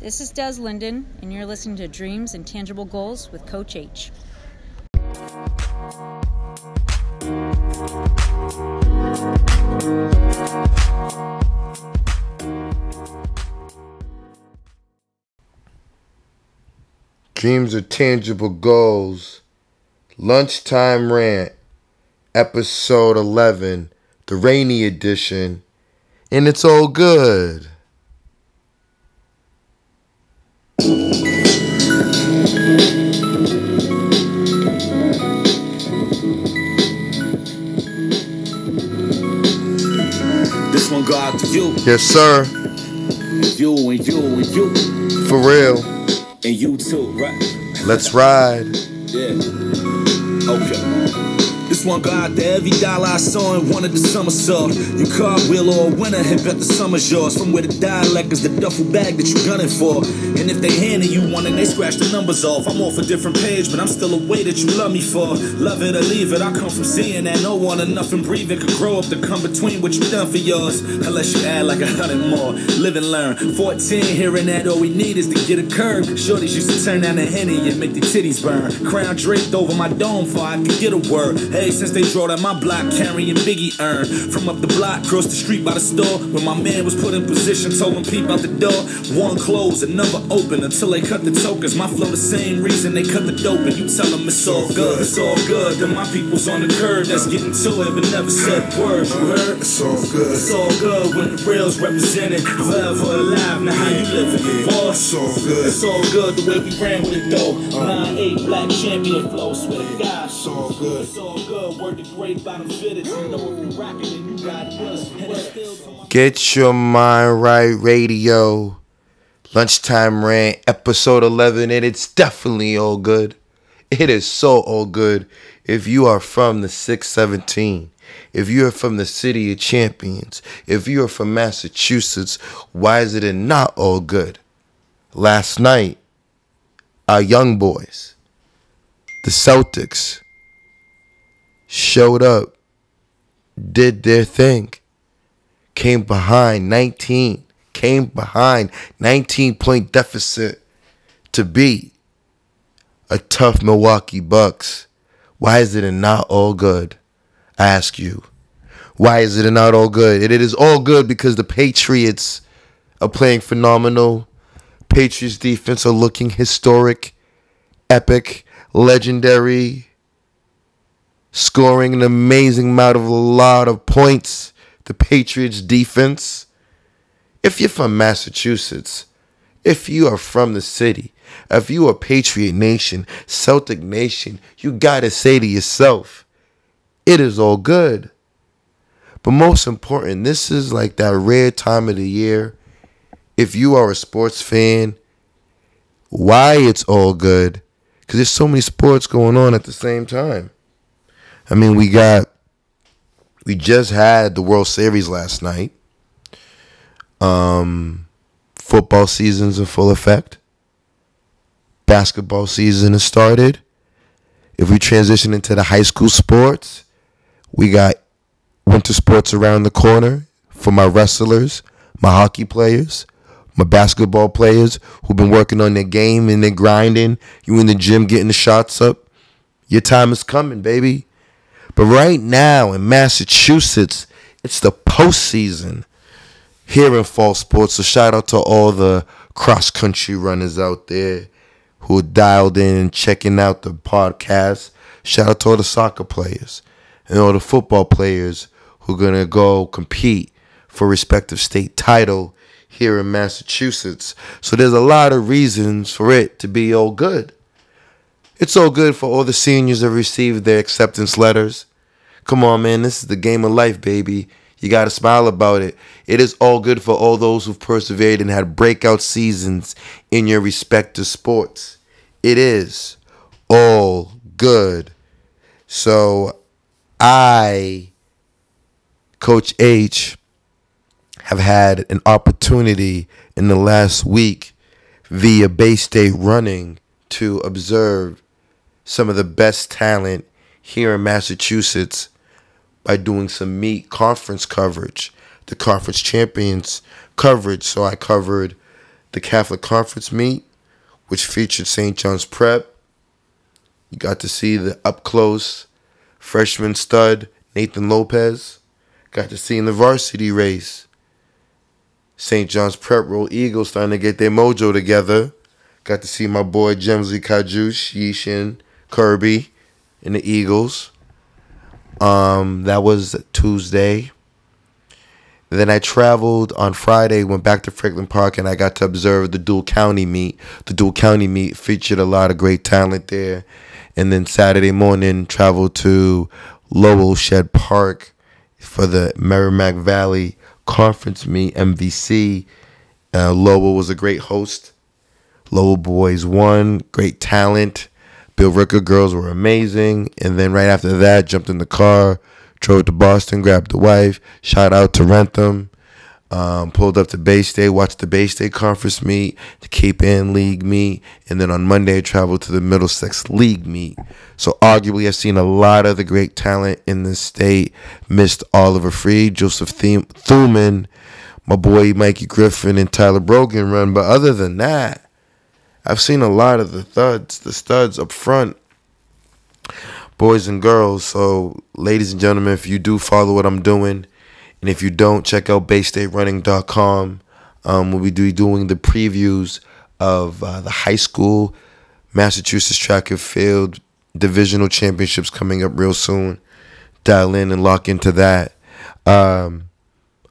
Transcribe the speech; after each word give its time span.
This 0.00 0.20
is 0.20 0.30
Des 0.30 0.60
Linden, 0.60 1.06
and 1.20 1.32
you're 1.32 1.44
listening 1.44 1.74
to 1.78 1.88
Dreams 1.88 2.32
and 2.32 2.46
Tangible 2.46 2.84
Goals 2.84 3.32
with 3.32 3.44
Coach 3.46 3.74
H. 3.74 4.12
Dreams 17.34 17.74
are 17.74 17.80
tangible 17.80 18.50
goals. 18.50 19.40
Lunchtime 20.16 21.12
rant, 21.12 21.52
episode 22.36 23.16
11, 23.16 23.90
the 24.26 24.36
rainy 24.36 24.84
edition, 24.84 25.64
and 26.30 26.46
it's 26.46 26.64
all 26.64 26.86
good. 26.86 27.66
This 40.72 40.90
one 40.90 41.04
go 41.04 41.16
out 41.18 41.38
to 41.40 41.46
you, 41.48 41.74
Yes, 41.78 42.02
sir. 42.02 42.44
you, 43.56 43.90
and 43.90 44.06
you, 44.06 44.18
and 44.20 44.46
you, 44.46 45.26
For 45.28 45.38
real. 45.38 45.82
and 46.44 46.54
you 46.54 46.76
too, 46.76 47.08
right? 47.18 47.42
Let's 47.84 48.14
ride. 48.14 48.66
Yeah. 49.06 49.34
Okay. 50.48 50.97
This 51.78 51.86
one 51.86 52.02
go 52.02 52.10
out 52.10 52.34
to 52.34 52.44
every 52.44 52.72
dollar 52.72 53.06
I 53.06 53.18
saw 53.18 53.60
one 53.60 53.84
of 53.84 53.92
the 53.92 53.98
summer 53.98 54.32
saw. 54.32 54.66
You 54.66 55.06
cartwheel 55.06 55.70
or 55.70 55.92
a 55.92 55.94
winner 55.94 56.18
and 56.18 56.42
bet 56.42 56.58
the 56.58 56.64
summer's 56.64 57.08
yours. 57.08 57.38
From 57.38 57.52
where 57.52 57.62
the 57.62 57.78
dialect 57.78 58.32
is 58.32 58.42
the 58.42 58.48
duffel 58.60 58.84
bag 58.90 59.16
that 59.16 59.28
you 59.28 59.38
gunning 59.46 59.68
for. 59.68 60.02
And 60.02 60.50
if 60.50 60.58
they 60.60 60.74
handing 60.74 61.12
you 61.12 61.32
one 61.32 61.46
and 61.46 61.56
they 61.56 61.64
scratch 61.64 61.94
the 61.94 62.10
numbers 62.10 62.44
off, 62.44 62.66
I'm 62.66 62.80
off 62.80 62.98
a 62.98 63.02
different 63.02 63.38
page, 63.38 63.70
but 63.70 63.78
I'm 63.78 63.86
still 63.86 64.12
a 64.12 64.26
way 64.26 64.42
that 64.42 64.58
you 64.58 64.66
love 64.74 64.90
me 64.90 65.00
for. 65.00 65.38
Love 65.62 65.80
it 65.82 65.94
or 65.94 66.02
leave 66.02 66.32
it, 66.32 66.42
I 66.42 66.50
come 66.50 66.68
from 66.68 66.82
seeing 66.82 67.22
that 67.30 67.42
no 67.42 67.54
one 67.54 67.80
or 67.80 67.86
nothing 67.86 68.24
breathing 68.24 68.58
could 68.58 68.74
grow 68.74 68.98
up 68.98 69.06
to 69.14 69.20
come 69.22 69.40
between 69.42 69.80
what 69.80 69.94
you 69.94 70.02
done 70.10 70.26
for 70.26 70.38
yours. 70.38 70.82
Unless 70.82 71.36
you 71.36 71.46
add 71.46 71.66
like 71.66 71.80
a 71.80 71.86
hundred 71.86 72.26
more. 72.26 72.58
Live 72.82 72.96
and 72.96 73.08
learn. 73.08 73.36
14, 73.54 74.02
hearing 74.02 74.46
that 74.46 74.66
all 74.66 74.80
we 74.80 74.90
need 74.90 75.16
is 75.16 75.28
to 75.28 75.38
get 75.46 75.62
a 75.62 75.66
curve. 75.76 76.06
Shorties 76.18 76.58
used 76.58 76.70
to 76.70 76.84
turn 76.84 77.02
down 77.02 77.14
the 77.22 77.26
henny 77.26 77.70
and 77.70 77.78
make 77.78 77.94
the 77.94 78.00
titties 78.00 78.42
burn. 78.42 78.74
Crown 78.84 79.14
draped 79.14 79.54
over 79.54 79.72
my 79.76 79.86
dome 79.86 80.26
for 80.26 80.40
I 80.40 80.56
could 80.56 80.80
get 80.80 80.92
a 80.92 80.98
word. 80.98 81.38
Hey, 81.38 81.67
since 81.70 81.90
they 81.90 82.02
draw 82.02 82.30
on 82.30 82.40
my 82.42 82.58
block, 82.58 82.90
carrying 82.92 83.36
Biggie 83.36 83.78
earn. 83.80 84.06
From 84.30 84.48
up 84.48 84.60
the 84.60 84.66
block, 84.66 85.04
across 85.04 85.26
the 85.26 85.36
street 85.36 85.64
by 85.64 85.74
the 85.74 85.80
store, 85.80 86.18
when 86.32 86.44
my 86.44 86.54
man 86.60 86.84
was 86.84 86.94
put 86.94 87.14
in 87.14 87.26
position, 87.26 87.70
told 87.72 87.94
him 87.94 88.04
peep 88.04 88.28
out 88.30 88.40
the 88.40 88.48
door. 88.48 88.82
One 89.16 89.38
closed, 89.38 89.82
another 89.82 90.22
open 90.30 90.64
until 90.64 90.90
they 90.90 91.00
cut 91.00 91.24
the 91.24 91.32
tokens. 91.32 91.74
My 91.76 91.86
flow 91.86 92.06
the 92.10 92.16
same 92.16 92.62
reason 92.62 92.94
they 92.94 93.04
cut 93.04 93.26
the 93.26 93.32
dope, 93.32 93.60
and 93.60 93.76
you 93.76 93.88
tell 93.88 94.10
them 94.10 94.26
it's 94.28 94.46
all 94.48 94.68
good, 94.74 95.00
it's 95.00 95.18
all 95.18 95.36
good. 95.46 95.78
Then 95.78 95.94
my 95.94 96.06
people's 96.12 96.48
on 96.48 96.60
the 96.62 96.68
curb 96.80 97.06
that's 97.06 97.26
getting 97.26 97.52
to 97.52 97.70
it, 97.82 97.94
but 97.94 98.04
never 98.10 98.30
said 98.30 98.72
words. 98.78 99.14
You 99.14 99.26
heard? 99.26 99.58
It's 99.58 99.80
all 99.80 100.00
good. 100.12 100.32
It's 100.32 100.52
all 100.52 100.70
good 100.80 101.14
when 101.14 101.36
the 101.36 101.42
real's 101.44 101.80
represented. 101.80 102.42
Forever 102.42 103.04
alive, 103.04 103.62
now 103.62 103.72
how 103.72 103.88
you 103.90 104.04
living? 104.12 104.40
It's 104.44 105.14
all 105.14 105.34
good. 105.34 105.66
It's 105.66 105.84
all 105.84 106.02
good 106.12 106.36
the 106.36 106.42
way 106.48 106.58
we 106.58 106.70
ran 106.80 107.02
with 107.02 107.14
it 107.14 107.30
though. 107.30 107.54
9-8 107.78 108.46
black 108.46 108.70
champion 108.70 109.28
flow, 109.28 109.52
swear 109.52 109.78
to 109.78 109.98
God. 109.98 110.24
It's 110.26 110.46
all 110.46 110.70
good. 110.70 111.02
It's 111.02 111.16
all 111.18 111.38
good, 111.38 111.57
word 111.66 111.98
to 111.98 112.14
great 112.14 112.44
bottom 112.44 112.68
fitted. 112.68 113.06
You 113.06 113.28
know 113.28 113.52
if 113.52 113.74
you 113.74 113.80
rockin' 113.80 114.02
then 114.02 114.38
you 114.38 114.44
got 114.44 114.66
us. 114.66 115.10
And 115.12 115.32
it's 115.32 115.48
still 115.48 115.76
to 115.76 115.90
my 115.90 116.06
Get 116.08 116.56
your 116.56 116.72
mind 116.72 117.42
right 117.42 117.74
radio. 117.78 118.76
Lunchtime 119.54 120.24
rant, 120.24 120.58
episode 120.66 121.24
11, 121.24 121.70
and 121.70 121.84
it's 121.84 122.12
definitely 122.12 122.76
all 122.76 122.98
good. 122.98 123.34
It 123.90 124.10
is 124.10 124.26
so 124.26 124.60
all 124.60 124.84
good 124.84 125.26
if 125.64 125.86
you 125.86 126.06
are 126.06 126.20
from 126.20 126.60
the 126.60 126.68
617. 126.68 127.90
If 128.32 128.48
you 128.48 128.66
are 128.66 128.70
from 128.70 128.98
the 128.98 129.06
city 129.06 129.50
of 129.52 129.58
champions, 129.58 130.42
if 130.66 130.86
you 130.86 131.02
are 131.04 131.08
from 131.08 131.32
Massachusetts, 131.32 132.36
why 132.72 133.00
is 133.00 133.14
it 133.14 133.32
not 133.34 133.72
all 133.76 134.00
good? 134.00 134.38
Last 135.14 135.58
night, 135.58 135.98
our 137.08 137.22
young 137.22 137.58
boys, 137.58 138.14
the 139.24 139.30
Celtics, 139.30 140.20
showed 141.68 142.22
up, 142.22 142.56
did 143.72 144.02
their 144.02 144.24
thing 144.24 144.72
came 145.76 146.02
behind 146.02 146.68
19, 146.68 147.44
came 147.72 148.06
behind 148.06 148.70
19 148.98 149.54
point 149.54 149.92
deficit 149.92 150.60
to 151.30 151.44
beat 151.44 151.92
a 153.08 153.18
tough 153.18 153.62
Milwaukee 153.62 154.18
Bucks. 154.18 154.88
Why 155.38 155.60
is 155.60 155.76
it 155.76 155.88
not 155.92 156.26
all 156.28 156.54
good? 156.54 156.96
I 157.56 157.68
ask 157.68 157.98
you. 157.98 158.24
Why 158.96 159.20
is 159.20 159.38
it 159.38 159.48
not 159.52 159.74
all 159.74 159.88
good? 159.88 160.22
It 160.22 160.32
is 160.32 160.54
all 160.54 160.80
good 160.80 161.06
because 161.06 161.36
the 161.36 161.44
Patriots 161.44 162.40
are 163.00 163.08
playing 163.08 163.40
phenomenal. 163.40 164.26
Patriots 164.88 165.38
defense 165.38 165.86
are 165.86 165.92
looking 165.92 166.30
historic, 166.30 167.14
epic, 167.88 168.44
legendary, 168.72 169.87
scoring 171.38 171.94
an 171.94 172.02
amazing 172.02 172.70
amount 172.70 172.96
of 172.96 173.06
a 173.06 173.14
lot 173.14 173.68
of 173.68 173.86
points. 173.86 174.52
The 174.84 174.94
Patriots 174.94 175.62
defense. 175.62 176.46
If 177.42 177.60
you're 177.60 177.68
from 177.68 177.96
Massachusetts, 177.96 179.06
if 179.62 179.88
you 179.88 180.08
are 180.08 180.16
from 180.16 180.54
the 180.54 180.60
city, 180.60 181.12
if 181.50 181.70
you 181.70 181.88
are 181.88 181.94
Patriot 181.94 182.52
Nation, 182.52 183.06
Celtic 183.26 183.80
Nation, 183.80 184.40
you 184.58 184.72
gotta 184.72 185.10
say 185.10 185.38
to 185.38 185.46
yourself, 185.46 186.26
it 187.06 187.20
is 187.20 187.38
all 187.38 187.56
good. 187.56 188.10
But 189.22 189.32
most 189.32 189.66
important, 189.66 190.24
this 190.24 190.50
is 190.50 190.72
like 190.72 190.96
that 190.96 191.14
rare 191.14 191.50
time 191.50 191.88
of 191.88 191.96
the 191.96 192.08
year. 192.08 192.56
If 193.36 193.54
you 193.54 193.74
are 193.76 193.90
a 193.90 193.94
sports 193.94 194.42
fan, 194.42 194.96
why 196.08 196.56
it's 196.56 196.84
all 196.84 197.14
good? 197.14 197.62
Because 198.00 198.18
there's 198.18 198.30
so 198.30 198.48
many 198.48 198.62
sports 198.62 199.06
going 199.06 199.36
on 199.36 199.54
at 199.54 199.64
the 199.64 199.72
same 199.72 200.06
time. 200.06 200.50
I 201.50 201.54
mean, 201.54 201.76
we 201.76 201.88
got, 201.88 202.28
we 203.46 203.54
just 203.54 203.90
had 203.90 204.34
the 204.34 204.42
World 204.42 204.66
Series 204.66 205.08
last 205.08 205.42
night. 205.42 205.72
Um, 207.20 208.06
football 208.54 209.06
season's 209.06 209.58
in 209.58 209.64
full 209.64 209.90
effect. 209.90 210.38
Basketball 211.86 212.46
season 212.46 212.92
has 212.92 213.02
started. 213.02 213.60
If 214.58 214.70
we 214.70 214.78
transition 214.78 215.32
into 215.32 215.54
the 215.54 215.62
high 215.62 215.82
school 215.82 216.10
sports, 216.10 216.84
we 217.50 217.70
got 217.70 217.94
winter 218.66 218.92
sports 218.92 219.32
around 219.32 219.62
the 219.62 219.70
corner 219.70 220.26
for 220.50 220.70
my 220.70 220.84
wrestlers, 220.84 221.62
my 222.02 222.10
hockey 222.10 222.44
players, 222.44 223.06
my 223.56 223.64
basketball 223.64 224.28
players 224.28 224.78
who've 225.04 225.16
been 225.16 225.30
working 225.30 225.60
on 225.60 225.74
their 225.74 225.84
game 225.84 226.28
and 226.28 226.44
they're 226.44 226.50
grinding. 226.50 227.16
You 227.46 227.58
in 227.58 227.66
the 227.66 227.74
gym 227.74 228.06
getting 228.06 228.26
the 228.26 228.34
shots 228.34 228.82
up. 228.82 229.08
Your 229.68 229.80
time 229.80 230.12
is 230.12 230.22
coming, 230.22 230.60
baby. 230.60 231.06
But 231.78 231.84
right 231.84 232.20
now 232.20 232.72
in 232.72 232.88
Massachusetts, 232.88 234.08
it's 234.42 234.58
the 234.58 234.72
postseason 234.72 235.84
here 236.66 236.92
in 236.98 237.04
fall 237.04 237.34
sports. 237.34 237.74
So 237.74 237.84
shout 237.84 238.14
out 238.14 238.26
to 238.28 238.38
all 238.38 238.72
the 238.72 239.06
cross 239.34 239.70
country 239.70 240.16
runners 240.16 240.58
out 240.58 240.88
there 240.88 241.28
who 241.82 242.02
dialed 242.02 242.58
in 242.58 242.76
and 242.76 242.92
checking 242.92 243.38
out 243.38 243.62
the 243.62 243.70
podcast. 243.70 244.72
Shout 245.04 245.28
out 245.28 245.38
to 245.38 245.50
all 245.50 245.56
the 245.56 245.62
soccer 245.62 246.02
players 246.02 246.62
and 247.06 247.20
all 247.20 247.32
the 247.32 247.38
football 247.38 247.84
players 247.84 248.48
who 248.80 248.94
are 248.94 248.98
gonna 248.98 249.24
go 249.24 249.64
compete 249.64 250.32
for 250.66 250.88
respective 250.88 251.38
state 251.38 251.76
title 251.76 252.34
here 252.66 252.98
in 252.98 253.12
Massachusetts. 253.12 254.16
So 254.40 254.56
there's 254.56 254.72
a 254.72 254.80
lot 254.80 255.12
of 255.12 255.28
reasons 255.28 255.92
for 255.92 256.10
it 256.10 256.40
to 256.40 256.48
be 256.48 256.74
all 256.74 256.90
good. 256.90 257.32
It's 258.40 258.56
all 258.56 258.70
good 258.70 258.96
for 258.96 259.08
all 259.08 259.22
the 259.22 259.32
seniors 259.32 259.80
that 259.82 259.90
received 259.90 260.44
their 260.44 260.58
acceptance 260.58 261.16
letters. 261.16 261.66
Come 262.28 262.44
on, 262.44 262.60
man. 262.60 262.82
This 262.82 263.02
is 263.02 263.08
the 263.08 263.16
game 263.16 263.42
of 263.42 263.52
life, 263.52 263.80
baby. 263.80 264.28
You 264.58 264.68
got 264.68 264.84
to 264.84 264.90
smile 264.90 265.26
about 265.28 265.62
it. 265.62 265.74
It 266.06 266.20
is 266.20 266.36
all 266.38 266.60
good 266.60 266.82
for 266.82 266.94
all 266.94 267.16
those 267.16 267.46
who've 267.46 267.58
persevered 267.58 268.20
and 268.20 268.28
had 268.28 268.54
breakout 268.54 269.00
seasons 269.00 269.74
in 270.10 270.26
your 270.26 270.42
respective 270.42 271.06
sports. 271.06 271.78
It 272.22 272.36
is 272.36 272.98
all 273.48 274.12
good. 274.36 274.90
So, 275.66 276.40
I, 277.00 277.92
Coach 279.20 279.54
H, 279.58 280.18
have 281.22 281.38
had 281.38 281.86
an 281.88 282.02
opportunity 282.04 283.08
in 283.38 283.48
the 283.48 283.56
last 283.56 284.04
week 284.04 284.52
via 285.08 285.48
Bay 285.48 285.76
State 285.76 286.12
Running 286.14 286.78
to 287.08 287.38
observe 287.38 288.22
some 288.84 289.08
of 289.08 289.16
the 289.16 289.24
best 289.24 289.70
talent 289.70 290.26
here 290.60 290.94
in 290.94 291.02
Massachusetts 291.02 292.10
by 292.88 292.96
doing 292.96 293.28
some 293.28 293.60
meet 293.60 293.90
conference 293.90 294.46
coverage, 294.46 295.12
the 295.44 295.54
conference 295.54 296.00
champions 296.00 296.80
coverage. 297.16 297.62
So 297.62 297.84
I 297.84 297.96
covered 297.96 298.56
the 299.12 299.20
Catholic 299.20 299.60
Conference 299.60 300.10
meet, 300.10 300.42
which 301.08 301.26
featured 301.26 301.66
St. 301.66 301.98
John's 301.98 302.24
Prep. 302.24 302.74
You 303.90 303.98
got 303.98 304.20
to 304.20 304.28
see 304.28 304.56
the 304.56 304.80
up 304.86 305.04
close 305.04 305.66
freshman 306.18 306.74
stud 306.74 307.28
Nathan 307.54 307.90
Lopez. 307.90 308.60
Got 309.10 309.28
to 309.28 309.36
see 309.36 309.58
in 309.58 309.66
the 309.66 309.72
varsity 309.72 310.30
race. 310.30 310.86
St. 312.16 312.48
John's 312.48 312.76
Prep 312.76 313.04
Roll 313.04 313.28
Eagles 313.30 313.68
starting 313.68 313.90
to 313.90 313.98
get 313.98 314.16
their 314.16 314.30
mojo 314.30 314.72
together. 314.72 315.32
Got 315.84 316.00
to 316.00 316.08
see 316.08 316.26
my 316.26 316.42
boy 316.42 316.74
Jemsley 316.74 317.20
Kajush, 317.20 317.92
Yishin, 317.94 318.60
Kirby, 318.90 319.50
and 320.02 320.14
the 320.14 320.26
Eagles. 320.26 320.90
Um, 322.00 322.62
that 322.64 322.82
was 322.82 323.16
Tuesday. 323.32 324.12
Then 325.50 325.70
I 325.70 325.78
traveled 325.78 326.52
on 326.52 326.74
Friday, 326.74 327.24
went 327.24 327.42
back 327.42 327.62
to 327.62 327.70
Franklin 327.70 328.06
Park, 328.06 328.36
and 328.36 328.46
I 328.46 328.54
got 328.54 328.76
to 328.76 328.84
observe 328.84 329.32
the 329.32 329.38
Dual 329.38 329.62
County 329.62 330.04
meet. 330.04 330.38
The 330.66 330.74
Dual 330.74 330.92
County 330.92 331.26
meet 331.26 331.56
featured 331.56 331.98
a 331.98 332.04
lot 332.04 332.30
of 332.30 332.36
great 332.36 332.64
talent 332.64 333.08
there. 333.08 333.44
And 333.96 334.12
then 334.12 334.26
Saturday 334.26 334.72
morning, 334.72 335.26
traveled 335.26 335.74
to 335.76 336.28
Lowell 336.70 337.14
Shedd 337.14 337.52
Park 337.52 338.14
for 338.58 338.86
the 338.86 339.12
Merrimack 339.16 339.76
Valley 339.76 340.36
Conference 340.66 341.26
meet, 341.26 341.54
MVC. 341.54 342.44
Uh, 343.14 343.32
Lowell 343.32 343.74
was 343.74 343.88
a 343.88 343.94
great 343.94 344.20
host. 344.20 344.72
Lowell 345.50 345.78
boys 345.78 346.26
won, 346.26 346.82
great 346.92 347.20
talent. 347.20 347.88
Billerica 348.38 348.84
girls 348.84 349.16
were 349.16 349.28
amazing. 349.28 350.10
And 350.22 350.38
then 350.38 350.52
right 350.52 350.68
after 350.68 350.96
that, 350.96 351.26
jumped 351.26 351.50
in 351.50 351.58
the 351.58 351.66
car, 351.66 352.20
drove 352.60 352.84
to 352.84 352.92
Boston, 352.92 353.42
grabbed 353.42 353.72
the 353.72 353.78
wife. 353.78 354.20
Shout 354.42 354.72
out 354.72 354.92
to 354.94 355.04
Wrentham. 355.04 355.70
Um, 356.30 356.70
pulled 356.70 356.98
up 356.98 357.08
to 357.08 357.18
Bay 357.18 357.40
State, 357.42 357.70
watched 357.70 357.98
the 357.98 358.06
Bay 358.06 358.26
State 358.26 358.52
Conference 358.52 359.02
meet, 359.02 359.38
the 359.60 359.68
Cape 359.68 360.02
Ann 360.02 360.34
League 360.34 360.62
meet, 360.62 361.02
and 361.30 361.40
then 361.40 361.50
on 361.50 361.64
Monday 361.64 361.96
I 361.96 362.00
traveled 362.02 362.42
to 362.42 362.52
the 362.52 362.60
Middlesex 362.60 363.30
League 363.30 363.66
meet. 363.66 363.96
So 364.36 364.58
arguably, 364.60 365.08
I've 365.08 365.14
seen 365.14 365.38
a 365.38 365.42
lot 365.42 365.86
of 365.86 365.96
the 365.96 366.04
great 366.04 366.36
talent 366.36 366.82
in 366.86 367.04
the 367.04 367.14
state. 367.14 367.72
Missed 368.10 368.44
Oliver 368.52 368.90
Freed, 368.90 369.36
Joseph 369.36 369.72
Thuman, 369.72 370.86
my 371.46 371.56
boy 371.56 371.94
Mikey 371.94 372.26
Griffin, 372.26 372.76
and 372.76 372.92
Tyler 372.92 373.20
Brogan 373.20 373.70
run. 373.70 373.94
But 373.94 374.04
other 374.04 374.34
than 374.34 374.58
that, 374.58 375.07
I've 375.88 376.00
seen 376.00 376.22
a 376.22 376.28
lot 376.28 376.60
of 376.60 376.70
the 376.70 376.82
thuds, 376.82 377.40
the 377.40 377.52
studs 377.52 377.98
up 377.98 378.12
front 378.12 378.56
boys 380.18 380.48
and 380.48 380.60
girls. 380.60 381.04
So, 381.04 381.62
ladies 381.76 382.12
and 382.12 382.20
gentlemen, 382.20 382.52
if 382.52 382.66
you 382.66 382.78
do 382.78 382.98
follow 382.98 383.34
what 383.34 383.46
I'm 383.46 383.62
doing, 383.62 384.04
and 384.60 384.68
if 384.68 384.82
you 384.82 384.90
don't, 384.90 385.24
check 385.24 385.48
out 385.48 385.66
BayStateRunning.com. 385.68 387.20
Um, 387.64 387.92
we'll 387.92 388.02
be 388.02 388.32
doing 388.32 388.66
the 388.66 388.76
previews 388.76 389.60
of 389.98 390.42
uh, 390.42 390.60
the 390.60 390.70
high 390.70 390.96
school 390.96 391.54
Massachusetts 392.12 392.78
track 392.78 393.10
and 393.10 393.20
field 393.20 393.80
divisional 394.16 394.68
championships 394.68 395.30
coming 395.30 395.62
up 395.62 395.72
real 395.74 395.94
soon. 395.94 396.40
Dial 397.04 397.34
in 397.34 397.52
and 397.52 397.62
lock 397.62 397.88
into 397.88 398.12
that. 398.12 398.52
Um, 399.06 399.67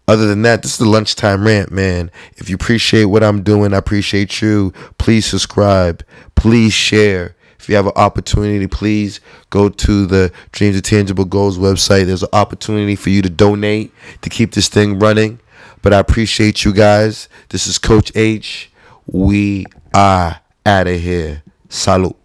other 0.07 0.27
than 0.27 0.41
that, 0.43 0.61
this 0.61 0.73
is 0.73 0.77
the 0.77 0.89
lunchtime 0.89 1.45
rant, 1.45 1.71
man. 1.71 2.09
If 2.37 2.49
you 2.49 2.55
appreciate 2.55 3.05
what 3.05 3.23
I'm 3.23 3.43
doing, 3.43 3.73
I 3.73 3.77
appreciate 3.77 4.41
you. 4.41 4.71
Please 4.97 5.25
subscribe. 5.25 6.03
Please 6.35 6.73
share. 6.73 7.35
If 7.59 7.67
you 7.67 7.75
have 7.75 7.87
an 7.87 7.93
opportunity, 7.95 8.67
please 8.67 9.19
go 9.49 9.67
to 9.67 10.05
the 10.05 10.31
Dreams 10.53 10.77
of 10.77 10.83
Tangible 10.83 11.25
Goals 11.25 11.57
website. 11.57 12.05
There's 12.05 12.23
an 12.23 12.29
opportunity 12.31 12.95
for 12.95 13.09
you 13.09 13.21
to 13.21 13.29
donate 13.29 13.91
to 14.21 14.29
keep 14.29 14.53
this 14.53 14.69
thing 14.69 14.99
running. 14.99 15.39
But 15.81 15.93
I 15.93 15.99
appreciate 15.99 16.63
you 16.63 16.71
guys. 16.71 17.27
This 17.49 17.67
is 17.67 17.77
Coach 17.77 18.11
H. 18.15 18.71
We 19.05 19.65
are 19.93 20.39
out 20.65 20.87
of 20.87 21.01
here. 21.01 21.43
Salute. 21.67 22.15